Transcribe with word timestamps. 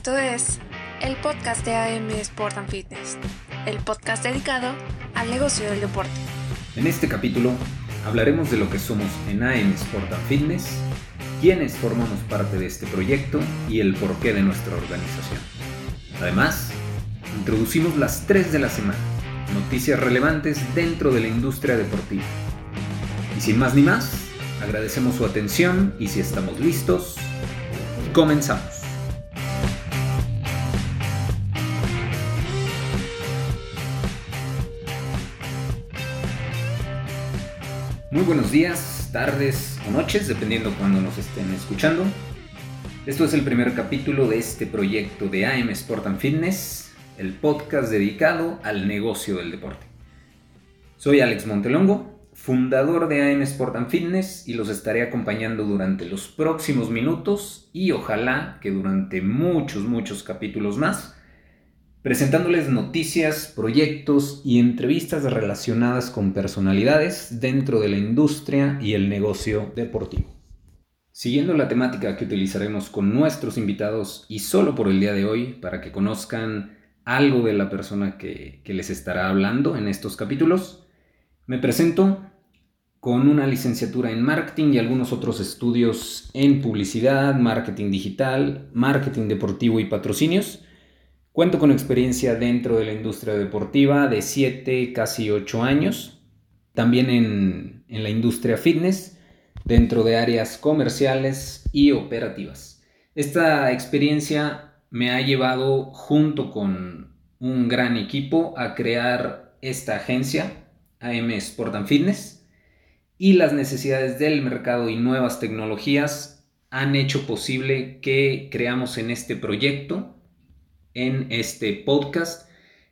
Esto 0.00 0.16
es 0.16 0.58
el 1.02 1.14
podcast 1.16 1.62
de 1.62 1.76
AM 1.76 2.08
Sport 2.08 2.56
and 2.56 2.70
Fitness, 2.70 3.18
el 3.66 3.76
podcast 3.80 4.24
dedicado 4.24 4.74
al 5.14 5.28
negocio 5.28 5.68
del 5.68 5.82
deporte. 5.82 6.10
En 6.74 6.86
este 6.86 7.06
capítulo 7.06 7.52
hablaremos 8.06 8.50
de 8.50 8.56
lo 8.56 8.70
que 8.70 8.78
somos 8.78 9.08
en 9.28 9.42
AM 9.42 9.74
Sport 9.74 10.10
and 10.10 10.26
Fitness, 10.26 10.68
quiénes 11.42 11.76
formamos 11.76 12.18
parte 12.30 12.56
de 12.56 12.64
este 12.64 12.86
proyecto 12.86 13.40
y 13.68 13.80
el 13.80 13.94
porqué 13.94 14.32
de 14.32 14.40
nuestra 14.40 14.74
organización. 14.74 15.38
Además, 16.18 16.70
introducimos 17.36 17.94
las 17.98 18.26
tres 18.26 18.52
de 18.52 18.58
la 18.58 18.70
semana, 18.70 18.96
noticias 19.52 20.00
relevantes 20.00 20.62
dentro 20.74 21.12
de 21.12 21.20
la 21.20 21.28
industria 21.28 21.76
deportiva. 21.76 22.24
Y 23.36 23.42
sin 23.42 23.58
más 23.58 23.74
ni 23.74 23.82
más, 23.82 24.12
agradecemos 24.62 25.16
su 25.16 25.26
atención 25.26 25.94
y 25.98 26.08
si 26.08 26.20
estamos 26.20 26.58
listos, 26.58 27.16
comenzamos. 28.14 28.79
Muy 38.20 38.26
buenos 38.26 38.52
días, 38.52 39.08
tardes 39.14 39.78
o 39.88 39.90
noches, 39.90 40.28
dependiendo 40.28 40.74
cuando 40.78 41.00
nos 41.00 41.16
estén 41.16 41.50
escuchando. 41.54 42.04
Esto 43.06 43.24
es 43.24 43.32
el 43.32 43.40
primer 43.40 43.72
capítulo 43.72 44.28
de 44.28 44.36
este 44.36 44.66
proyecto 44.66 45.28
de 45.28 45.46
AM 45.46 45.70
Sport 45.70 46.06
and 46.06 46.18
Fitness, 46.18 46.92
el 47.16 47.32
podcast 47.32 47.90
dedicado 47.90 48.58
al 48.62 48.86
negocio 48.86 49.38
del 49.38 49.50
deporte. 49.50 49.86
Soy 50.98 51.20
Alex 51.20 51.46
Montelongo, 51.46 52.28
fundador 52.34 53.08
de 53.08 53.22
AM 53.22 53.40
Sport 53.40 53.76
and 53.76 53.88
Fitness 53.88 54.46
y 54.46 54.52
los 54.52 54.68
estaré 54.68 55.00
acompañando 55.00 55.64
durante 55.64 56.04
los 56.04 56.28
próximos 56.28 56.90
minutos 56.90 57.70
y 57.72 57.92
ojalá 57.92 58.58
que 58.60 58.70
durante 58.70 59.22
muchos, 59.22 59.84
muchos 59.84 60.22
capítulos 60.22 60.76
más 60.76 61.16
presentándoles 62.02 62.70
noticias, 62.70 63.52
proyectos 63.54 64.40
y 64.44 64.58
entrevistas 64.58 65.24
relacionadas 65.24 66.10
con 66.10 66.32
personalidades 66.32 67.40
dentro 67.40 67.80
de 67.80 67.88
la 67.88 67.98
industria 67.98 68.78
y 68.80 68.94
el 68.94 69.08
negocio 69.08 69.72
deportivo. 69.76 70.34
Siguiendo 71.12 71.52
la 71.52 71.68
temática 71.68 72.16
que 72.16 72.24
utilizaremos 72.24 72.88
con 72.88 73.14
nuestros 73.14 73.58
invitados 73.58 74.24
y 74.28 74.38
solo 74.38 74.74
por 74.74 74.88
el 74.88 75.00
día 75.00 75.12
de 75.12 75.26
hoy, 75.26 75.58
para 75.60 75.82
que 75.82 75.92
conozcan 75.92 76.78
algo 77.04 77.42
de 77.42 77.52
la 77.52 77.68
persona 77.68 78.16
que, 78.16 78.62
les 78.64 78.88
estará 78.88 79.28
hablando 79.28 79.76
en 79.76 79.86
estos 79.86 80.16
capítulos, 80.16 80.86
me 81.46 81.58
presento 81.58 82.24
con 83.00 83.28
una 83.28 83.46
licenciatura 83.46 84.10
en 84.10 84.22
marketing 84.22 84.72
y 84.72 84.78
algunos 84.78 85.12
otros 85.12 85.40
estudios 85.40 86.30
en 86.32 86.62
publicidad, 86.62 87.34
marketing 87.34 87.90
digital, 87.90 88.70
marketing 88.72 89.28
deportivo 89.28 89.80
y 89.80 89.86
patrocinios 89.86 90.64
Cuento 91.32 91.60
con 91.60 91.70
experiencia 91.70 92.34
dentro 92.34 92.76
de 92.76 92.86
la 92.86 92.92
industria 92.92 93.34
deportiva 93.34 94.08
de 94.08 94.20
7, 94.20 94.92
casi 94.92 95.30
8 95.30 95.62
años. 95.62 96.20
También 96.74 97.08
en, 97.08 97.84
la 97.88 98.10
industria 98.10 98.56
fitness, 98.56 99.16
dentro 99.64 100.02
de 100.02 100.16
áreas 100.16 100.58
comerciales 100.58 101.68
y 101.72 101.92
operativas. 101.92 102.82
Esta 103.14 103.70
experiencia 103.70 104.74
me 104.90 105.12
ha 105.12 105.20
llevado 105.20 105.92
junto 105.92 106.50
con 106.50 107.14
un 107.38 107.68
gran 107.68 107.96
equipo 107.96 108.58
a 108.58 108.74
crear 108.74 109.56
esta 109.62 109.96
agencia, 109.96 110.50
AM 110.98 111.30
Sport 111.30 111.76
and 111.76 111.86
Fitness, 111.86 112.44
y 113.18 113.34
las 113.34 113.52
necesidades 113.52 114.18
del 114.18 114.42
mercado 114.42 114.88
y 114.88 114.96
nuevas 114.96 115.38
tecnologías 115.38 116.48
han 116.70 116.96
hecho 116.96 117.24
posible 117.28 118.00
que 118.00 118.48
creamos 118.50 118.98
en 118.98 119.10
este 119.10 119.36
proyecto 119.36 120.19
en 120.94 121.26
este 121.30 121.72
podcast 121.74 122.50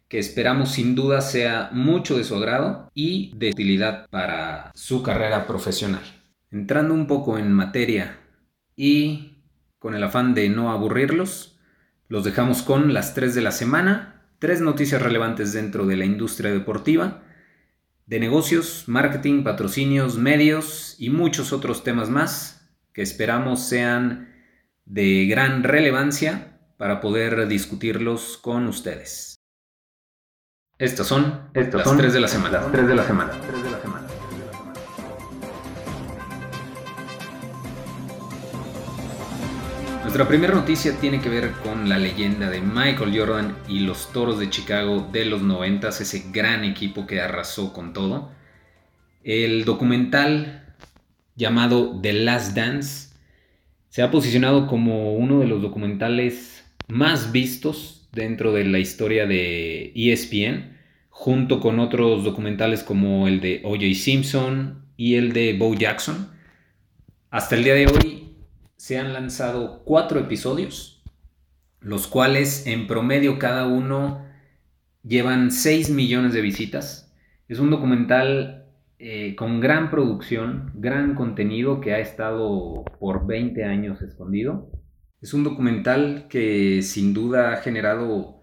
que 0.09 0.19
esperamos 0.19 0.73
sin 0.73 0.95
duda 0.95 1.21
sea 1.21 1.71
mucho 1.73 2.17
de 2.17 2.25
su 2.25 2.35
agrado 2.35 2.91
y 2.95 3.33
de 3.37 3.51
utilidad 3.51 4.09
para 4.09 4.73
su 4.75 5.03
carrera 5.03 5.47
profesional. 5.47 6.03
Entrando 6.51 6.95
un 6.95 7.07
poco 7.07 7.39
en 7.39 7.53
materia 7.53 8.19
y 8.75 9.43
con 9.79 9.95
el 9.95 10.03
afán 10.03 10.35
de 10.35 10.49
no 10.49 10.73
aburrirlos, 10.73 11.59
los 12.09 12.25
dejamos 12.25 12.63
con 12.63 12.95
las 12.95 13.15
tres 13.15 13.35
de 13.35 13.43
la 13.43 13.53
semana, 13.53 14.25
tres 14.39 14.63
noticias 14.63 15.03
relevantes 15.03 15.53
dentro 15.53 15.87
de 15.87 15.97
la 15.97 16.07
industria 16.07 16.51
deportiva, 16.51 17.23
de 18.07 18.19
negocios, 18.19 18.85
marketing, 18.87 19.43
patrocinios, 19.43 20.17
medios 20.17 20.97
y 20.99 21.11
muchos 21.11 21.53
otros 21.53 21.85
temas 21.85 22.09
más 22.09 22.71
que 22.95 23.03
esperamos 23.03 23.69
sean 23.69 24.35
de 24.87 25.27
gran 25.27 25.63
relevancia 25.63 26.48
para 26.79 27.01
poder 27.01 27.47
discutirlos 27.49 28.39
con 28.39 28.67
ustedes. 28.69 29.35
Estas 30.79 31.09
son 31.09 31.51
Estas 31.53 31.85
las 31.85 31.97
tres 31.97 32.13
de 32.15 32.21
la 32.21 32.29
semana. 32.29 32.61
Las 32.61 32.73
tres 32.73 32.87
de 32.87 32.95
la 32.95 33.05
semana. 33.05 33.33
Nuestra 40.03 40.27
primera 40.27 40.55
noticia 40.55 40.97
tiene 40.99 41.21
que 41.21 41.29
ver 41.29 41.53
con 41.65 41.89
la 41.89 41.99
leyenda 41.99 42.49
de 42.49 42.63
Michael 42.63 43.13
Jordan 43.15 43.57
y 43.69 43.81
los 43.81 44.11
Toros 44.13 44.39
de 44.39 44.49
Chicago 44.49 45.07
de 45.13 45.27
los 45.27 45.43
90, 45.43 45.89
ese 45.89 46.31
gran 46.33 46.65
equipo 46.65 47.07
que 47.07 47.21
arrasó 47.21 47.73
con 47.73 47.93
todo. 47.93 48.31
El 49.23 49.65
documental 49.65 50.75
llamado 51.35 52.01
The 52.01 52.13
Last 52.15 52.57
Dance 52.57 53.15
se 53.89 54.03
ha 54.03 54.11
posicionado 54.11 54.67
como 54.67 55.13
uno 55.15 55.41
de 55.41 55.47
los 55.47 55.61
documentales 55.61 56.58
más 56.89 57.33
vistos 57.33 58.09
dentro 58.13 58.53
de 58.53 58.65
la 58.65 58.79
historia 58.79 59.27
de 59.27 59.93
ESPN, 59.95 60.77
junto 61.11 61.61
con 61.61 61.79
otros 61.79 62.25
documentales 62.25 62.83
como 62.83 63.29
el 63.29 63.41
de 63.41 63.61
O.J. 63.65 63.95
Simpson 63.95 64.87
y 64.97 65.17
el 65.17 65.33
de 65.33 65.57
Bo 65.59 65.75
Jackson. 65.75 66.31
Hasta 67.31 67.57
el 67.57 67.65
día 67.65 67.75
de 67.75 67.87
hoy 67.87 68.37
se 68.77 68.99
han 68.99 69.13
lanzado 69.13 69.83
cuatro 69.85 70.19
episodios, 70.19 71.03
los 71.81 72.07
cuales 72.07 72.67
en 72.67 72.87
promedio 72.87 73.39
cada 73.39 73.67
uno 73.67 74.25
llevan 75.03 75.51
6 75.51 75.91
millones 75.91 76.33
de 76.33 76.41
visitas. 76.41 77.15
Es 77.49 77.59
un 77.59 77.71
documental 77.71 78.67
eh, 78.99 79.35
con 79.37 79.61
gran 79.61 79.91
producción, 79.91 80.73
gran 80.75 81.15
contenido 81.15 81.81
que 81.81 81.93
ha 81.93 81.99
estado 81.99 82.85
por 82.99 83.27
20 83.27 83.65
años 83.65 84.01
escondido 84.01 84.71
es 85.21 85.35
un 85.35 85.45
documental 85.45 86.27
que 86.29 86.83
sin 86.83 87.13
duda 87.13 87.53
ha 87.53 87.57
generado 87.57 88.39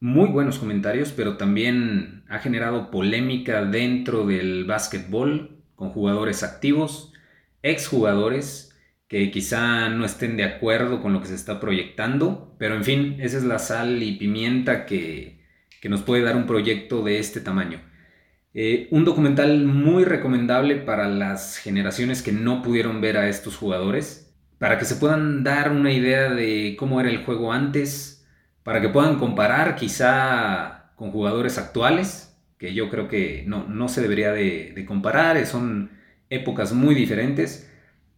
muy 0.00 0.28
buenos 0.28 0.58
comentarios, 0.58 1.12
pero 1.12 1.36
también 1.36 2.24
ha 2.28 2.40
generado 2.40 2.90
polémica 2.90 3.64
dentro 3.64 4.26
del 4.26 4.64
básquetbol 4.64 5.62
con 5.76 5.90
jugadores 5.90 6.42
activos, 6.42 7.12
exjugadores 7.62 8.76
que 9.06 9.30
quizá 9.30 9.90
no 9.90 10.04
estén 10.04 10.36
de 10.36 10.44
acuerdo 10.44 11.00
con 11.02 11.12
lo 11.12 11.20
que 11.20 11.28
se 11.28 11.34
está 11.34 11.60
proyectando, 11.60 12.56
pero 12.58 12.74
en 12.74 12.82
fin, 12.82 13.16
esa 13.20 13.36
es 13.36 13.44
la 13.44 13.58
sal 13.58 14.02
y 14.02 14.16
pimienta 14.16 14.86
que, 14.86 15.40
nos 15.84 16.02
puede 16.02 16.22
dar 16.22 16.36
un 16.36 16.46
proyecto 16.46 17.02
de 17.02 17.18
este 17.18 17.40
tamaño. 17.40 17.80
Eh, 18.54 18.88
un 18.90 19.04
documental 19.04 19.64
muy 19.66 20.04
recomendable 20.04 20.76
para 20.76 21.08
las 21.08 21.58
generaciones 21.58 22.22
que 22.22 22.32
no 22.32 22.62
pudieron 22.62 23.00
ver 23.00 23.16
a 23.16 23.28
estos 23.28 23.56
jugadores 23.56 24.31
para 24.62 24.78
que 24.78 24.84
se 24.84 24.94
puedan 24.94 25.42
dar 25.42 25.72
una 25.72 25.90
idea 25.90 26.30
de 26.30 26.76
cómo 26.78 27.00
era 27.00 27.10
el 27.10 27.24
juego 27.24 27.52
antes, 27.52 28.24
para 28.62 28.80
que 28.80 28.88
puedan 28.88 29.18
comparar 29.18 29.74
quizá 29.74 30.92
con 30.94 31.10
jugadores 31.10 31.58
actuales, 31.58 32.38
que 32.58 32.72
yo 32.72 32.88
creo 32.88 33.08
que 33.08 33.42
no, 33.44 33.88
se 33.88 34.00
debería 34.00 34.30
de, 34.30 34.84
comparar, 34.86 35.44
son 35.46 35.90
épocas 36.30 36.72
muy 36.72 36.94
diferentes, 36.94 37.68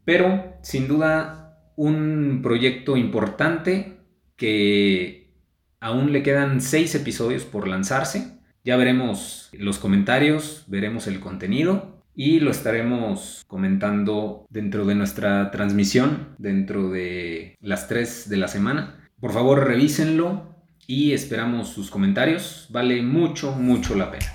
pero 0.05 0.58
sin 0.61 0.87
duda 0.87 1.62
un 1.76 2.41
proyecto 2.43 2.99
importante 2.99 4.00
que 4.37 5.32
aún 5.81 6.12
le 6.12 6.23
quedan 6.23 6.61
seis 6.61 6.94
episodios 6.94 7.44
por 7.47 7.67
lanzarse. 7.67 8.37
Ya 8.64 8.76
veremos 8.76 9.49
los 9.55 9.79
comentarios, 9.79 10.64
veremos 10.67 11.06
el 11.06 11.20
contenido 11.20 11.94
y 12.14 12.38
lo 12.40 12.50
estaremos 12.50 13.44
comentando 13.46 14.46
dentro 14.49 14.84
de 14.84 14.94
nuestra 14.94 15.50
transmisión, 15.50 16.34
dentro 16.38 16.90
de 16.90 17.56
las 17.61 17.88
3 17.88 18.28
de 18.28 18.37
la 18.37 18.49
semana. 18.49 19.08
Por 19.20 19.32
favor, 19.32 19.66
revísenlo 19.66 20.55
y 20.87 21.12
esperamos 21.12 21.69
sus 21.69 21.90
comentarios. 21.90 22.69
Vale 22.70 23.02
mucho, 23.02 23.52
mucho 23.52 23.94
la 23.96 24.11
pena. 24.11 24.26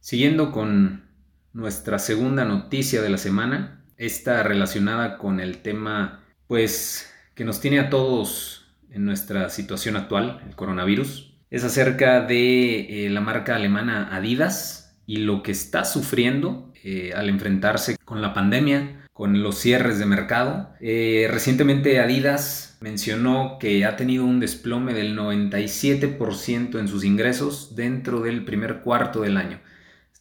Siguiendo 0.00 0.52
con 0.52 1.04
nuestra 1.54 1.98
segunda 1.98 2.44
noticia 2.44 3.00
de 3.00 3.08
la 3.08 3.16
semana, 3.16 3.81
esta 4.06 4.42
relacionada 4.42 5.16
con 5.16 5.38
el 5.38 5.58
tema, 5.58 6.24
pues, 6.48 7.12
que 7.34 7.44
nos 7.44 7.60
tiene 7.60 7.78
a 7.78 7.88
todos 7.88 8.74
en 8.90 9.04
nuestra 9.04 9.48
situación 9.48 9.96
actual, 9.96 10.42
el 10.46 10.56
coronavirus. 10.56 11.34
Es 11.50 11.62
acerca 11.64 12.20
de 12.20 13.06
eh, 13.06 13.10
la 13.10 13.20
marca 13.20 13.54
alemana 13.54 14.14
Adidas 14.14 14.98
y 15.06 15.18
lo 15.18 15.42
que 15.42 15.52
está 15.52 15.84
sufriendo 15.84 16.72
eh, 16.82 17.12
al 17.14 17.28
enfrentarse 17.28 17.96
con 18.04 18.20
la 18.20 18.34
pandemia, 18.34 19.06
con 19.12 19.40
los 19.40 19.58
cierres 19.58 20.00
de 20.00 20.06
mercado. 20.06 20.72
Eh, 20.80 21.28
recientemente 21.30 22.00
Adidas 22.00 22.78
mencionó 22.80 23.58
que 23.60 23.84
ha 23.84 23.96
tenido 23.96 24.24
un 24.24 24.40
desplome 24.40 24.94
del 24.94 25.16
97% 25.16 26.80
en 26.80 26.88
sus 26.88 27.04
ingresos 27.04 27.76
dentro 27.76 28.20
del 28.20 28.44
primer 28.44 28.80
cuarto 28.80 29.20
del 29.20 29.36
año. 29.36 29.60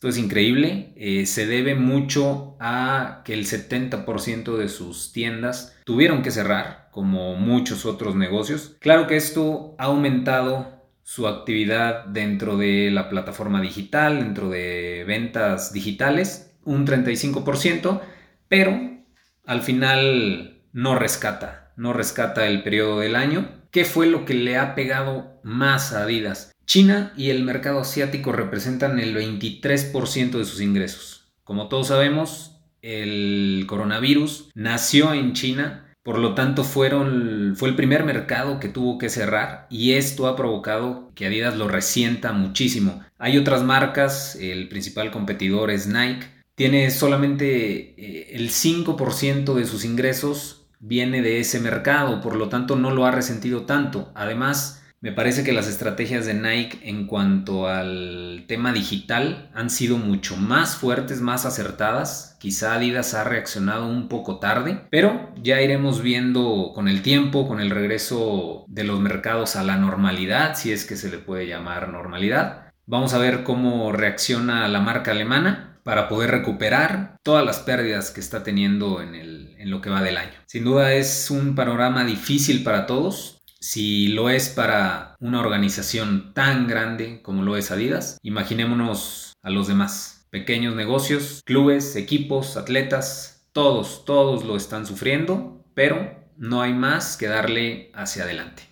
Esto 0.01 0.09
es 0.09 0.17
increíble, 0.17 0.93
eh, 0.95 1.27
se 1.27 1.45
debe 1.45 1.75
mucho 1.75 2.57
a 2.59 3.21
que 3.23 3.35
el 3.35 3.45
70% 3.45 4.57
de 4.57 4.67
sus 4.67 5.13
tiendas 5.13 5.77
tuvieron 5.85 6.23
que 6.23 6.31
cerrar, 6.31 6.89
como 6.89 7.35
muchos 7.35 7.85
otros 7.85 8.15
negocios. 8.15 8.77
Claro 8.79 9.05
que 9.05 9.15
esto 9.15 9.75
ha 9.77 9.83
aumentado 9.83 10.89
su 11.03 11.27
actividad 11.27 12.05
dentro 12.05 12.57
de 12.57 12.89
la 12.89 13.09
plataforma 13.09 13.61
digital, 13.61 14.17
dentro 14.17 14.49
de 14.49 15.03
ventas 15.05 15.71
digitales, 15.71 16.57
un 16.63 16.87
35%, 16.87 18.01
pero 18.47 19.03
al 19.45 19.61
final 19.61 20.63
no 20.73 20.95
rescata, 20.97 21.73
no 21.77 21.93
rescata 21.93 22.47
el 22.47 22.63
periodo 22.63 23.01
del 23.01 23.15
año. 23.15 23.51
¿Qué 23.69 23.85
fue 23.85 24.07
lo 24.07 24.25
que 24.25 24.33
le 24.33 24.57
ha 24.57 24.73
pegado 24.73 25.39
más 25.43 25.93
a 25.93 26.01
Adidas? 26.01 26.51
China 26.71 27.11
y 27.17 27.31
el 27.31 27.43
mercado 27.43 27.81
asiático 27.81 28.31
representan 28.31 28.97
el 28.97 29.13
23% 29.13 30.37
de 30.37 30.45
sus 30.45 30.61
ingresos. 30.61 31.25
Como 31.43 31.67
todos 31.67 31.87
sabemos, 31.87 32.61
el 32.81 33.65
coronavirus 33.67 34.51
nació 34.55 35.13
en 35.13 35.33
China, 35.33 35.93
por 36.01 36.17
lo 36.17 36.33
tanto 36.33 36.63
fueron, 36.63 37.55
fue 37.57 37.67
el 37.67 37.75
primer 37.75 38.05
mercado 38.05 38.61
que 38.61 38.69
tuvo 38.69 38.99
que 38.99 39.09
cerrar 39.09 39.67
y 39.69 39.95
esto 39.95 40.27
ha 40.27 40.37
provocado 40.37 41.11
que 41.13 41.25
Adidas 41.25 41.57
lo 41.57 41.67
resienta 41.67 42.31
muchísimo. 42.31 43.03
Hay 43.17 43.37
otras 43.37 43.63
marcas, 43.63 44.37
el 44.37 44.69
principal 44.69 45.11
competidor 45.11 45.71
es 45.71 45.87
Nike, 45.87 46.25
tiene 46.55 46.89
solamente 46.89 47.95
eh, 47.97 48.29
el 48.31 48.49
5% 48.49 49.55
de 49.55 49.65
sus 49.65 49.83
ingresos 49.83 50.69
viene 50.79 51.21
de 51.21 51.41
ese 51.41 51.59
mercado, 51.59 52.21
por 52.21 52.37
lo 52.37 52.47
tanto 52.47 52.77
no 52.77 52.91
lo 52.91 53.05
ha 53.05 53.11
resentido 53.11 53.63
tanto. 53.63 54.13
Además, 54.15 54.80
me 55.01 55.11
parece 55.11 55.43
que 55.43 55.51
las 55.51 55.67
estrategias 55.67 56.27
de 56.27 56.35
Nike 56.35 56.79
en 56.83 57.07
cuanto 57.07 57.67
al 57.67 58.45
tema 58.47 58.71
digital 58.71 59.49
han 59.55 59.71
sido 59.71 59.97
mucho 59.97 60.37
más 60.37 60.75
fuertes, 60.75 61.21
más 61.21 61.47
acertadas. 61.47 62.37
Quizá 62.39 62.75
Adidas 62.75 63.15
ha 63.15 63.23
reaccionado 63.23 63.87
un 63.87 64.07
poco 64.07 64.37
tarde, 64.37 64.81
pero 64.91 65.33
ya 65.41 65.59
iremos 65.59 66.03
viendo 66.03 66.71
con 66.75 66.87
el 66.87 67.01
tiempo, 67.01 67.47
con 67.47 67.59
el 67.59 67.71
regreso 67.71 68.63
de 68.67 68.83
los 68.83 68.99
mercados 68.99 69.55
a 69.55 69.63
la 69.63 69.75
normalidad, 69.75 70.55
si 70.55 70.71
es 70.71 70.85
que 70.85 70.95
se 70.95 71.09
le 71.09 71.17
puede 71.17 71.47
llamar 71.47 71.89
normalidad. 71.89 72.71
Vamos 72.85 73.15
a 73.15 73.17
ver 73.17 73.43
cómo 73.43 73.91
reacciona 73.91 74.67
la 74.67 74.81
marca 74.81 75.11
alemana 75.11 75.79
para 75.83 76.07
poder 76.09 76.29
recuperar 76.29 77.17
todas 77.23 77.43
las 77.43 77.59
pérdidas 77.59 78.11
que 78.11 78.19
está 78.19 78.43
teniendo 78.43 79.01
en, 79.01 79.41
lo 79.69 79.81
que 79.81 79.89
va 79.89 80.03
del 80.03 80.17
año. 80.17 80.33
Sin 80.47 80.63
duda 80.63 80.93
es 80.93 81.31
un 81.31 81.55
panorama 81.55 82.03
difícil 82.03 82.63
para 82.63 82.85
todos 82.85 83.40
si 83.61 84.07
lo 84.07 84.29
es 84.29 84.49
para 84.49 85.15
una 85.19 85.39
organización 85.39 86.33
tan 86.33 86.67
grande 86.67 87.21
como 87.21 87.43
lo 87.43 87.55
es 87.55 87.71
Adidas, 87.71 88.17
imaginémonos 88.23 89.33
a 89.43 89.49
los 89.51 89.67
demás. 89.67 90.27
Pequeños 90.31 90.75
negocios, 90.75 91.41
clubes, 91.45 91.95
equipos, 91.95 92.57
atletas, 92.57 93.47
todos, 93.51 94.03
todos 94.05 94.43
lo 94.43 94.55
están 94.55 94.85
sufriendo, 94.85 95.63
pero 95.75 96.15
no 96.37 96.61
hay 96.61 96.73
más 96.73 97.17
que 97.17 97.27
darle 97.27 97.91
hacia 97.93 98.23
adelante. 98.23 98.70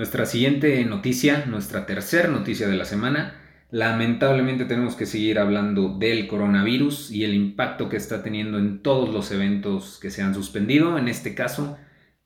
Nuestra 0.00 0.24
siguiente 0.24 0.82
noticia, 0.86 1.44
nuestra 1.44 1.84
tercera 1.84 2.26
noticia 2.26 2.66
de 2.66 2.74
la 2.74 2.86
semana, 2.86 3.38
lamentablemente 3.70 4.64
tenemos 4.64 4.96
que 4.96 5.04
seguir 5.04 5.38
hablando 5.38 5.98
del 5.98 6.26
coronavirus 6.26 7.10
y 7.10 7.24
el 7.24 7.34
impacto 7.34 7.90
que 7.90 7.98
está 7.98 8.22
teniendo 8.22 8.58
en 8.58 8.80
todos 8.80 9.10
los 9.10 9.30
eventos 9.30 9.98
que 10.00 10.08
se 10.08 10.22
han 10.22 10.34
suspendido, 10.34 10.96
en 10.96 11.08
este 11.08 11.34
caso 11.34 11.76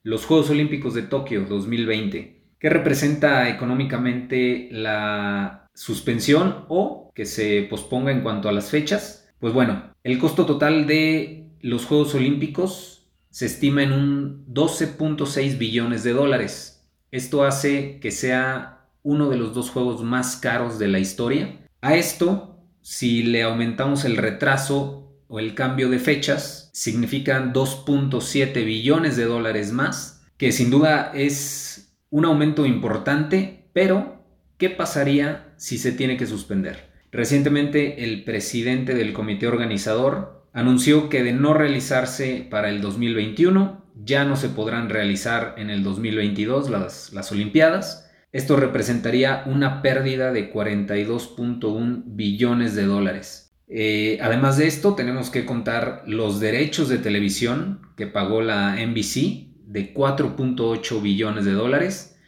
los 0.04 0.24
Juegos 0.24 0.50
Olímpicos 0.50 0.94
de 0.94 1.02
Tokio 1.02 1.46
2020, 1.46 2.44
que 2.60 2.70
representa 2.70 3.48
económicamente 3.48 4.68
la 4.70 5.66
suspensión 5.74 6.66
o 6.68 7.10
que 7.12 7.26
se 7.26 7.66
posponga 7.68 8.12
en 8.12 8.20
cuanto 8.20 8.48
a 8.48 8.52
las 8.52 8.70
fechas. 8.70 9.28
Pues 9.40 9.52
bueno, 9.52 9.92
el 10.04 10.20
costo 10.20 10.46
total 10.46 10.86
de 10.86 11.48
los 11.60 11.86
Juegos 11.86 12.14
Olímpicos 12.14 13.10
se 13.30 13.46
estima 13.46 13.82
en 13.82 13.92
un 13.92 14.46
12.6 14.46 15.58
billones 15.58 16.04
de 16.04 16.12
dólares, 16.12 16.73
esto 17.14 17.44
hace 17.44 18.00
que 18.00 18.10
sea 18.10 18.88
uno 19.04 19.30
de 19.30 19.36
los 19.36 19.54
dos 19.54 19.70
juegos 19.70 20.02
más 20.02 20.34
caros 20.34 20.80
de 20.80 20.88
la 20.88 20.98
historia. 20.98 21.60
A 21.80 21.94
esto, 21.94 22.58
si 22.80 23.22
le 23.22 23.44
aumentamos 23.44 24.04
el 24.04 24.16
retraso 24.16 25.16
o 25.28 25.38
el 25.38 25.54
cambio 25.54 25.88
de 25.90 26.00
fechas, 26.00 26.70
significan 26.72 27.52
2.7 27.52 28.64
billones 28.64 29.16
de 29.16 29.26
dólares 29.26 29.70
más, 29.70 30.26
que 30.36 30.50
sin 30.50 30.70
duda 30.70 31.12
es 31.14 31.96
un 32.10 32.24
aumento 32.24 32.66
importante, 32.66 33.68
pero 33.72 34.24
¿qué 34.58 34.68
pasaría 34.68 35.54
si 35.56 35.78
se 35.78 35.92
tiene 35.92 36.16
que 36.16 36.26
suspender? 36.26 36.90
Recientemente 37.12 38.02
el 38.02 38.24
presidente 38.24 38.92
del 38.96 39.12
comité 39.12 39.46
organizador 39.46 40.48
anunció 40.52 41.08
que 41.08 41.22
de 41.22 41.32
no 41.32 41.54
realizarse 41.54 42.44
para 42.50 42.70
el 42.70 42.80
2021, 42.80 43.83
ya 43.94 44.24
no 44.24 44.36
se 44.36 44.48
podrán 44.48 44.90
realizar 44.90 45.54
en 45.56 45.70
el 45.70 45.82
2022 45.82 46.70
las, 46.70 47.12
las 47.12 47.30
Olimpiadas. 47.32 48.10
Esto 48.32 48.56
representaría 48.56 49.44
una 49.46 49.82
pérdida 49.82 50.32
de 50.32 50.52
42.1 50.52 52.02
billones 52.06 52.74
de 52.74 52.84
dólares. 52.84 53.44
Eh, 53.68 54.18
además 54.20 54.58
de 54.58 54.66
esto, 54.66 54.94
tenemos 54.94 55.30
que 55.30 55.44
contar 55.44 56.02
los 56.06 56.40
derechos 56.40 56.88
de 56.88 56.98
televisión 56.98 57.80
que 57.96 58.06
pagó 58.06 58.42
la 58.42 58.76
NBC 58.76 59.54
de 59.66 59.94
4.8 59.94 61.00
billones 61.00 61.44
de 61.44 61.52
dólares 61.52 62.18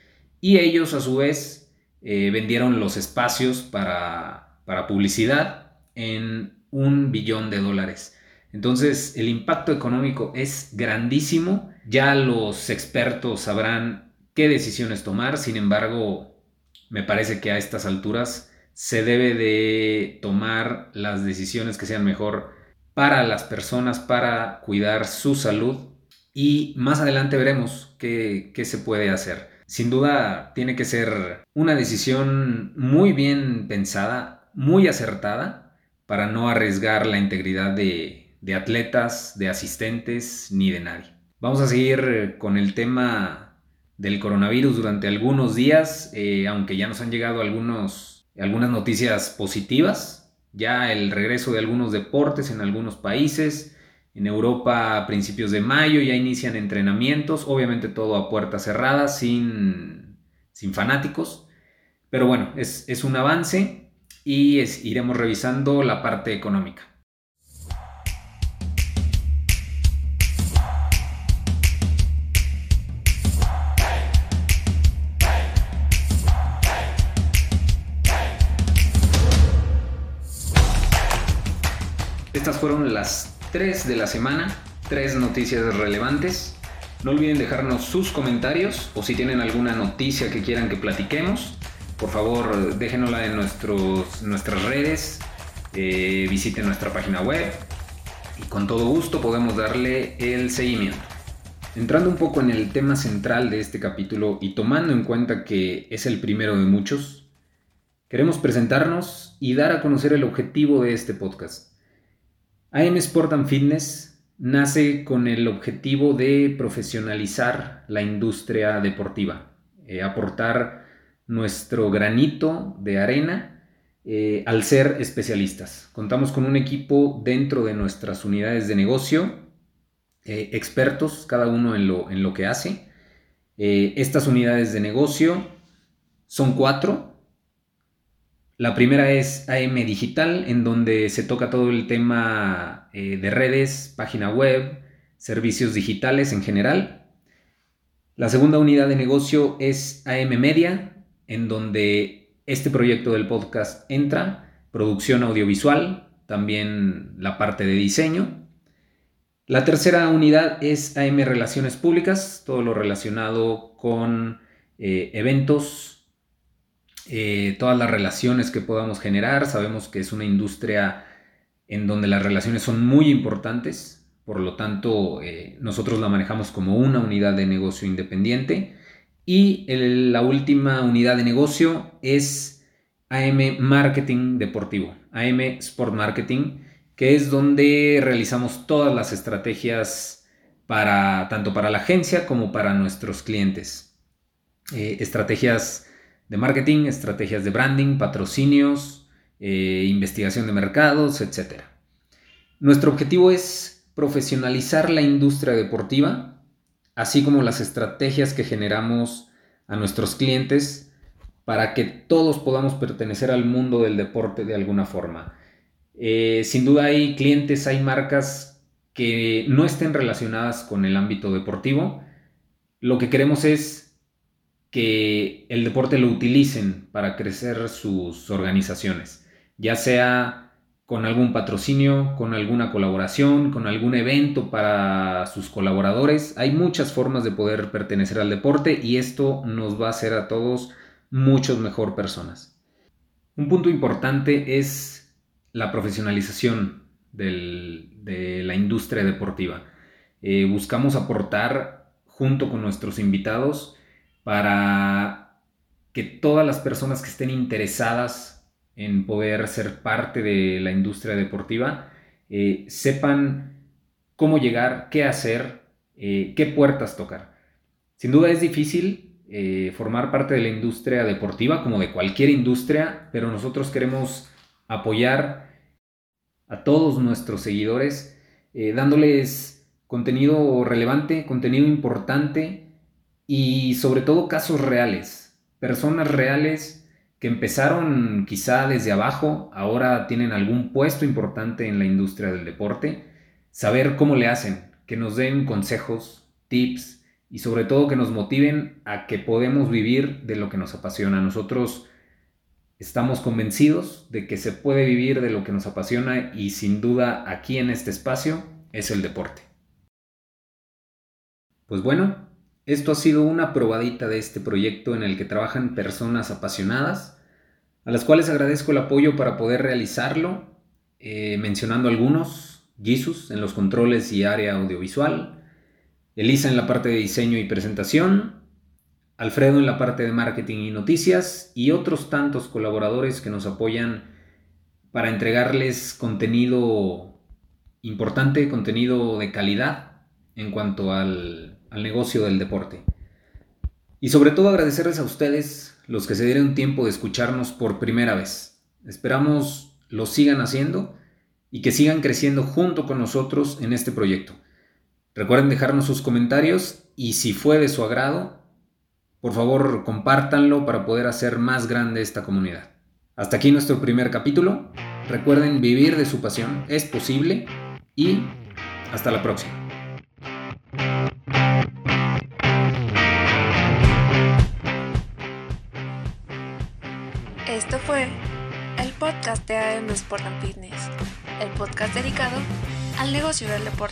y 0.41 0.59
ellos 0.59 0.95
a 0.95 1.01
su 1.01 1.17
vez 1.17 1.73
eh, 2.03 2.31
vendieron 2.33 2.81
los 2.81 2.97
espacios 2.97 3.63
para, 3.63 4.61
para 4.65 4.87
publicidad 4.87 5.73
en 5.95 6.55
un 6.71 7.13
billón 7.13 7.51
de 7.51 7.59
dólares. 7.59 8.16
Entonces, 8.57 9.19
el 9.19 9.29
impacto 9.29 9.71
económico 9.71 10.33
es 10.35 10.71
grandísimo. 10.73 11.75
Ya 11.87 12.15
los 12.15 12.71
expertos 12.71 13.43
sabrán 13.43 14.15
qué 14.33 14.49
decisiones 14.49 15.05
tomar. 15.05 15.37
Sin 15.37 15.59
embargo, 15.59 16.43
me 16.89 17.03
parece 17.03 17.39
que 17.39 17.51
a 17.51 17.59
estas 17.59 17.85
alturas 17.85 18.51
se 18.73 19.05
debe 19.05 19.35
de 19.35 20.19
tomar 20.23 20.91
las 20.95 21.23
decisiones 21.23 21.77
que 21.77 21.85
sean 21.85 22.03
mejor 22.03 22.55
para 22.95 23.25
las 23.25 23.45
personas, 23.45 24.01
para 24.01 24.61
cuidar 24.61 25.07
su 25.07 25.35
salud. 25.35 25.77
Y 26.33 26.73
más 26.79 27.01
adelante 27.01 27.37
veremos 27.37 27.95
qué, 27.99 28.53
qué 28.55 28.65
se 28.65 28.79
puede 28.79 29.11
hacer. 29.11 29.51
Sin 29.67 29.91
duda 29.91 30.55
tiene 30.55 30.77
que 30.77 30.87
ser 30.87 31.45
una 31.53 31.75
decisión 31.75 32.73
muy 32.75 33.13
bien 33.13 33.69
pensada, 33.69 34.49
muy 34.55 34.89
acertada, 34.89 35.77
para 36.07 36.27
no 36.29 36.49
arriesgar 36.49 37.05
la 37.05 37.19
integridad 37.19 37.73
de, 37.73 38.26
de 38.41 38.55
atletas, 38.55 39.39
de 39.39 39.49
asistentes, 39.49 40.49
ni 40.53 40.71
de 40.71 40.81
nadie. 40.81 41.13
Vamos 41.41 41.61
a 41.61 41.67
seguir 41.67 42.01
eh, 42.07 42.39
con 42.39 42.57
el 42.57 42.75
tema 42.75 43.59
del 43.99 44.21
coronavirus 44.21 44.77
durante 44.77 45.09
algunos 45.09 45.55
días, 45.55 46.11
eh, 46.15 46.49
aunque 46.49 46.77
ya 46.77 46.89
nos 46.89 47.01
han 47.01 47.11
llegado 47.11 47.41
algunas 47.41 48.25
noticias 48.37 49.31
positivas, 49.31 50.35
ya 50.53 50.93
el 50.93 51.11
regreso 51.11 51.53
de 51.53 51.59
algunos 51.59 51.93
deportes 51.93 52.51
en 52.51 52.61
algunos 52.61 52.97
países, 52.97 53.77
en 54.15 54.27
Europa 54.27 54.97
a 54.97 55.07
principios 55.07 55.51
de 55.51 55.61
mayo 55.61 56.01
ya 56.01 56.15
inician 56.15 56.57
entrenamientos, 56.57 57.45
obviamente 57.47 57.89
todo 57.89 58.17
a 58.17 58.31
puertas 58.31 58.65
cerradas, 58.65 59.19
sin, 59.19 60.17
sin 60.53 60.73
fanáticos, 60.73 61.47
pero 62.09 62.27
bueno, 62.27 62.53
es, 62.57 63.05
un 63.05 63.15
avance 63.15 63.91
y 64.25 64.61
iremos 64.89 65.19
revisando 65.19 65.83
la 65.83 66.03
parte 66.03 66.33
económica. 66.33 66.96
Fueron 82.67 82.93
las 82.93 83.39
tres 83.53 83.87
de 83.87 83.95
la 83.95 84.09
semana, 84.09 84.53
tres 84.89 85.15
noticias 85.15 85.73
relevantes. 85.77 86.57
No 87.05 87.13
olviden 87.13 87.39
dejarnos 87.39 87.85
sus 87.85 88.11
comentarios 88.11 88.91
o 88.97 89.05
si 89.05 89.15
tienen 89.15 89.41
alguna 89.41 89.77
noticia 89.77 90.33
que 90.33 90.43
quieran 90.43 90.69
que 90.69 90.75
platiquemos. 90.75 91.57
por 91.97 92.11
favor 92.11 92.75
déjenosla 92.77 93.25
en 93.27 93.37
nuestros, 93.37 94.21
nuestras 94.23 94.65
redes, 94.65 95.21
eh, 95.75 96.27
visiten 96.29 96.67
nuestra 96.67 96.93
página 96.93 97.21
web 97.21 97.53
y 98.37 98.49
con 98.49 98.67
todo 98.67 98.85
gusto 98.87 99.21
podemos 99.21 99.57
darle 99.57 100.17
el 100.19 100.51
seguimiento. 100.51 100.99
Entrando 101.77 102.11
un 102.11 102.17
poco 102.17 102.41
en 102.41 102.51
el 102.51 102.73
tema 102.73 102.97
central 102.97 103.49
de 103.49 103.61
este 103.61 103.79
capítulo 103.79 104.41
y 104.41 104.57
tomando 104.57 104.93
en 104.93 105.05
cuenta 105.05 105.45
que 105.45 105.87
es 105.93 106.05
el 106.07 106.19
primero 106.19 106.59
de 106.59 106.65
muchos, 106.65 107.29
queremos 108.09 108.39
presentarnos 108.39 109.37
y 109.39 109.55
dar 109.55 109.71
a 109.71 109.83
conocer 109.83 110.13
el 110.15 110.25
objetivo 110.25 110.83
de 110.83 110.95
este 110.95 111.15
podcast. 111.15 111.66
AM 112.73 112.97
Sport 112.97 113.33
and 113.33 113.47
Fitness 113.47 114.25
nace 114.39 115.05
con 115.05 115.29
el 115.29 115.49
objetivo 115.49 116.13
de 116.13 116.55
profesionalizar 116.59 117.85
la 117.89 118.03
industria 118.03 118.81
deportiva, 118.81 119.53
eh, 119.87 120.03
aportar 120.03 120.85
nuestro 121.27 121.91
granito 121.91 122.77
de 122.81 122.99
arena 122.99 123.65
eh, 124.05 124.43
al 124.47 124.63
ser 124.63 124.97
especialistas. 125.01 125.89
Contamos 125.93 126.33
con 126.33 126.45
un 126.45 126.57
equipo 126.57 127.23
dentro 127.25 127.65
de 127.65 127.75
nuestras 127.75 128.25
unidades 128.25 128.69
de 128.69 128.77
negocio 128.77 129.47
eh, 130.25 130.51
expertos, 130.53 131.25
cada 131.27 131.47
uno 131.47 131.75
en 131.77 131.87
lo, 131.87 132.11
en 132.11 132.23
lo 132.23 132.35
que 132.35 132.47
hace. 132.47 132.87
Estas 133.59 134.27
unidades 134.27 134.75
de 134.75 134.81
negocio 134.81 135.43
son 136.27 136.57
cuatro. 136.57 137.16
La 138.59 138.75
primera 138.75 139.13
es 139.13 139.47
AM 139.51 139.75
Digital, 139.75 140.47
en 140.49 140.65
donde 140.65 141.11
se 141.11 141.23
toca 141.23 141.51
todo 141.51 141.69
el 141.69 141.87
tema 141.87 142.89
eh, 142.95 143.19
de 143.19 143.29
redes, 143.29 143.93
página 143.95 144.31
web, 144.31 144.81
servicios 145.19 145.75
digitales 145.75 146.33
en 146.33 146.43
general. 146.43 147.05
La 148.15 148.31
segunda 148.31 148.59
unidad 148.59 148.89
de 148.89 148.97
negocio 148.97 149.59
es 149.61 150.07
AM 150.07 150.41
Media, 150.41 151.05
en 151.27 151.49
donde 151.49 152.35
este 152.47 152.71
proyecto 152.71 153.13
del 153.13 153.27
podcast 153.29 153.85
entra, 153.91 154.65
producción 154.71 155.23
audiovisual, 155.23 156.09
también 156.25 157.13
la 157.19 157.37
parte 157.37 157.67
de 157.67 157.75
diseño. 157.75 158.49
La 159.47 159.67
tercera 159.67 160.09
unidad 160.09 160.65
es 160.65 160.97
AM 160.97 161.19
Relaciones 161.19 161.77
Públicas, 161.77 162.43
todo 162.47 162.63
lo 162.63 162.73
relacionado 162.73 163.75
con 163.77 164.41
eh, 164.79 165.11
eventos, 165.13 165.96
eh, 167.11 167.57
todas 167.59 167.79
las 167.79 167.91
relaciones 167.91 168.51
que 168.51 168.61
podamos 168.61 169.01
generar. 169.01 169.47
Sabemos 169.47 169.89
que 169.89 170.01
es 170.01 170.13
una 170.13 170.25
industria 170.25 171.05
en 171.69 171.87
donde 171.87 172.09
las 172.09 172.23
relaciones 172.23 172.63
son 172.63 172.85
muy 172.85 173.09
importantes, 173.11 174.07
por 174.25 174.41
lo 174.41 174.57
tanto 174.57 175.23
eh, 175.23 175.57
nosotros 175.61 176.01
la 176.01 176.09
manejamos 176.09 176.51
como 176.51 176.77
una 176.77 177.01
unidad 177.01 177.35
de 177.35 177.47
negocio 177.47 177.87
independiente. 177.89 178.77
Y 179.25 179.67
la 179.69 180.23
última 180.23 180.83
unidad 180.83 181.17
de 181.17 181.25
negocio 181.25 181.91
es 182.01 182.65
AM 183.09 183.59
Marketing 183.59 184.39
Deportivo, 184.39 184.95
AM 185.11 185.41
Sport 185.41 185.95
Marketing 185.95 186.67
que 186.97 187.15
es 187.15 187.31
donde 187.31 188.01
realizamos 188.03 188.67
todas 188.67 188.93
las 188.95 189.13
estrategias 189.13 190.27
para 190.67 191.29
tanto 191.29 191.53
para 191.53 191.71
la 191.71 191.79
agencia 191.79 192.27
como 192.27 192.51
para 192.51 192.75
nuestros 192.75 193.23
clientes. 193.23 193.97
Eh, 194.75 194.97
estrategias 194.99 195.86
de 196.29 196.37
marketing, 196.37 196.87
estrategias 196.87 197.45
de 197.45 197.51
branding, 197.51 197.99
patrocinios, 197.99 199.09
eh, 199.39 199.87
investigación 199.89 200.47
de 200.47 200.53
mercados, 200.53 201.21
etc. 201.21 201.63
Nuestro 202.59 202.93
objetivo 202.93 203.31
es 203.31 203.89
profesionalizar 203.95 204.91
la 204.91 205.03
industria 205.03 205.55
deportiva, 205.55 206.43
así 206.95 207.23
como 207.23 207.43
las 207.43 207.61
estrategias 207.61 208.35
que 208.35 208.45
generamos 208.45 209.29
a 209.67 209.77
nuestros 209.77 210.15
clientes 210.15 210.93
para 211.45 211.75
que 211.75 211.85
todos 211.85 212.39
podamos 212.39 212.75
pertenecer 212.75 213.31
al 213.31 213.45
mundo 213.45 213.83
del 213.83 213.97
deporte 213.97 214.45
de 214.45 214.55
alguna 214.55 214.85
forma. 214.85 215.35
Eh, 215.95 216.43
sin 216.45 216.65
duda 216.65 216.85
hay 216.85 217.15
clientes, 217.15 217.67
hay 217.67 217.81
marcas 217.81 218.65
que 218.93 219.47
no 219.49 219.65
estén 219.65 219.95
relacionadas 219.95 220.65
con 220.65 220.85
el 220.85 220.97
ámbito 220.97 221.33
deportivo. 221.33 222.03
Lo 222.81 222.99
que 222.99 223.11
queremos 223.11 223.45
es 223.45 223.86
que 224.71 225.47
el 225.49 225.65
deporte 225.65 225.99
lo 225.99 226.09
utilicen 226.09 226.89
para 226.93 227.17
crecer 227.17 227.69
sus 227.69 228.31
organizaciones, 228.31 229.27
ya 229.57 229.77
sea 229.77 230.47
con 230.87 231.05
algún 231.05 231.33
patrocinio, 231.33 232.15
con 232.17 232.33
alguna 232.33 232.71
colaboración, 232.71 233.51
con 233.51 233.67
algún 233.67 233.97
evento 233.97 234.51
para 234.51 235.27
sus 235.27 235.49
colaboradores. 235.49 236.39
Hay 236.39 236.53
muchas 236.53 236.93
formas 236.93 237.25
de 237.25 237.33
poder 237.33 237.73
pertenecer 237.73 238.21
al 238.21 238.31
deporte 238.31 238.79
y 238.81 238.97
esto 238.97 239.43
nos 239.45 239.81
va 239.81 239.89
a 239.89 239.91
hacer 239.91 240.13
a 240.13 240.29
todos 240.29 240.71
muchos 241.11 241.59
mejor 241.59 241.97
personas. 241.97 242.61
Un 243.37 243.49
punto 243.49 243.69
importante 243.69 244.59
es 244.59 245.17
la 245.53 245.73
profesionalización 245.73 246.85
de 247.13 248.43
la 248.45 248.55
industria 248.55 249.05
deportiva. 249.05 249.65
Eh, 250.23 250.45
buscamos 250.45 250.95
aportar 250.95 251.93
junto 252.07 252.49
con 252.51 252.63
nuestros 252.63 252.99
invitados 252.99 253.76
para 254.27 255.39
que 255.93 256.03
todas 256.03 256.45
las 256.45 256.59
personas 256.59 257.01
que 257.01 257.11
estén 257.11 257.31
interesadas 257.31 258.45
en 258.75 259.07
poder 259.07 259.47
ser 259.47 259.83
parte 259.83 260.21
de 260.21 260.59
la 260.59 260.73
industria 260.73 261.15
deportiva 261.15 261.93
eh, 262.29 262.65
sepan 262.67 263.69
cómo 264.17 264.39
llegar, 264.39 264.89
qué 264.91 265.05
hacer, 265.05 265.61
eh, 265.97 266.35
qué 266.37 266.47
puertas 266.47 266.97
tocar. 266.97 267.37
Sin 267.99 268.11
duda 268.11 268.29
es 268.29 268.41
difícil 268.41 269.05
formar 269.77 270.11
parte 270.11 270.35
de 270.35 270.41
la 270.41 270.49
industria 270.49 271.05
deportiva 271.05 271.63
como 271.63 271.79
de 271.79 271.93
cualquier 271.93 272.31
industria, 272.31 273.09
pero 273.13 273.31
nosotros 273.31 273.71
queremos 273.71 274.29
apoyar 274.67 275.53
a 276.49 276.65
todos 276.65 277.01
nuestros 277.01 277.43
seguidores, 277.43 278.21
eh, 278.55 278.73
dándoles 278.73 279.71
contenido 279.87 280.65
relevante, 280.65 281.27
contenido 281.27 281.65
importante 281.65 282.66
y 283.27 283.75
sobre 283.75 284.01
todo 284.01 284.29
casos 284.29 284.61
reales, 284.61 285.39
personas 285.59 286.11
reales 286.11 286.87
que 287.19 287.29
empezaron 287.29 288.27
quizá 288.29 288.69
desde 288.69 288.93
abajo, 288.93 289.51
ahora 289.55 290.07
tienen 290.07 290.33
algún 290.33 290.73
puesto 290.73 291.05
importante 291.05 291.67
en 291.67 291.79
la 291.79 291.85
industria 291.85 292.31
del 292.33 292.45
deporte, 292.45 293.05
saber 293.51 293.97
cómo 293.97 294.17
le 294.17 294.29
hacen, 294.29 294.71
que 294.87 294.97
nos 294.97 295.17
den 295.17 295.47
consejos, 295.47 296.29
tips 296.49 297.05
y 297.31 297.41
sobre 297.41 297.65
todo 297.65 297.89
que 297.89 297.97
nos 297.97 298.11
motiven 298.11 298.81
a 298.85 299.07
que 299.07 299.19
podemos 299.19 299.71
vivir 299.71 300.23
de 300.23 300.37
lo 300.37 300.49
que 300.49 300.59
nos 300.59 300.75
apasiona. 300.75 301.21
Nosotros 301.21 301.89
Estamos 302.79 303.21
convencidos 303.21 304.07
de 304.11 304.27
que 304.27 304.37
se 304.37 304.53
puede 304.53 304.85
vivir 304.85 305.23
de 305.23 305.31
lo 305.31 305.45
que 305.45 305.53
nos 305.53 305.67
apasiona 305.67 306.33
y 306.35 306.51
sin 306.51 306.83
duda 306.83 307.25
aquí 307.27 307.57
en 307.57 307.71
este 307.71 307.91
espacio 307.91 308.45
es 308.73 308.91
el 308.91 309.01
deporte. 309.01 309.41
Pues 311.65 311.83
bueno, 311.83 312.26
esto 312.67 312.93
ha 312.93 312.97
sido 312.97 313.23
una 313.23 313.53
probadita 313.53 314.09
de 314.09 314.19
este 314.19 314.41
proyecto 314.41 314.95
en 314.95 315.03
el 315.03 315.17
que 315.17 315.25
trabajan 315.25 315.75
personas 315.75 316.31
apasionadas, 316.31 317.19
a 317.85 317.93
las 317.93 318.05
cuales 318.05 318.29
agradezco 318.29 318.73
el 318.73 318.79
apoyo 318.79 319.17
para 319.17 319.37
poder 319.37 319.63
realizarlo, 319.63 320.45
eh, 320.99 321.39
mencionando 321.39 321.89
algunos, 321.89 322.69
Jesus 322.83 323.31
en 323.31 323.41
los 323.41 323.55
controles 323.55 324.13
y 324.13 324.25
área 324.25 324.57
audiovisual, 324.57 325.45
Elisa 326.17 326.49
en 326.49 326.57
la 326.57 326.67
parte 326.67 326.89
de 326.89 326.97
diseño 326.97 327.39
y 327.39 327.45
presentación, 327.45 328.37
Alfredo 329.19 329.59
en 329.59 329.65
la 329.65 329.79
parte 329.79 330.03
de 330.03 330.13
marketing 330.13 330.59
y 330.59 330.71
noticias 330.71 331.51
y 331.55 331.71
otros 331.71 332.11
tantos 332.11 332.49
colaboradores 332.49 333.23
que 333.23 333.31
nos 333.31 333.47
apoyan 333.47 334.11
para 334.93 335.09
entregarles 335.09 335.95
contenido 335.95 337.19
importante, 337.81 338.49
contenido 338.51 339.19
de 339.19 339.33
calidad 339.33 340.03
en 340.35 340.51
cuanto 340.51 340.93
al, 341.71 341.83
negocio 341.83 342.25
del 342.25 342.39
deporte. 342.39 342.85
Y 344.01 344.11
sobre 344.11 344.31
todo 344.31 344.49
agradecerles 344.49 344.99
a 344.99 345.05
ustedes 345.05 345.77
los 345.87 346.07
que 346.07 346.15
se 346.15 346.25
dieron 346.25 346.55
tiempo 346.55 346.85
de 346.85 346.91
escucharnos 346.91 347.53
por 347.53 347.79
primera 347.79 348.15
vez. 348.15 348.63
Esperamos 348.87 349.79
lo 349.89 350.07
sigan 350.07 350.41
haciendo 350.41 350.97
y 351.51 351.63
que 351.63 351.73
sigan 351.73 352.01
creciendo 352.01 352.43
junto 352.43 352.87
con 352.87 352.99
nosotros 352.99 353.59
en 353.61 353.73
este 353.73 353.93
proyecto. 353.93 354.35
Recuerden 355.15 355.49
dejarnos 355.49 355.87
sus 355.87 356.03
comentarios 356.03 356.85
y 356.95 357.15
si 357.15 357.33
fue 357.33 357.59
de 357.59 357.69
su 357.69 357.83
agrado, 357.85 358.43
por 359.21 359.33
favor, 359.33 359.83
compártanlo 359.85 360.67
para 360.67 360.85
poder 360.85 361.07
hacer 361.07 361.39
más 361.39 361.67
grande 361.67 362.03
esta 362.03 362.23
comunidad. 362.23 362.71
Hasta 363.17 363.39
aquí 363.39 363.51
nuestro 363.51 363.81
primer 363.81 364.11
capítulo. 364.11 364.71
Recuerden 365.09 365.61
vivir 365.61 365.97
de 365.97 366.05
su 366.05 366.21
pasión, 366.21 366.65
es 366.69 366.85
posible 366.85 367.47
y 367.95 368.21
hasta 368.93 369.11
la 369.11 369.23
próxima. 369.23 369.66
Esto 377.47 377.79
fue 377.79 378.09
el 378.79 378.91
podcast 378.99 379.47
de 379.47 379.57
AM 379.57 379.89
Sport 379.91 380.25
and 380.25 380.43
Fitness, 380.43 380.91
el 381.41 381.49
podcast 381.51 381.95
dedicado 381.95 382.37
al 382.99 383.13
negocio 383.13 383.49
del 383.49 383.65
deporte. 383.65 383.86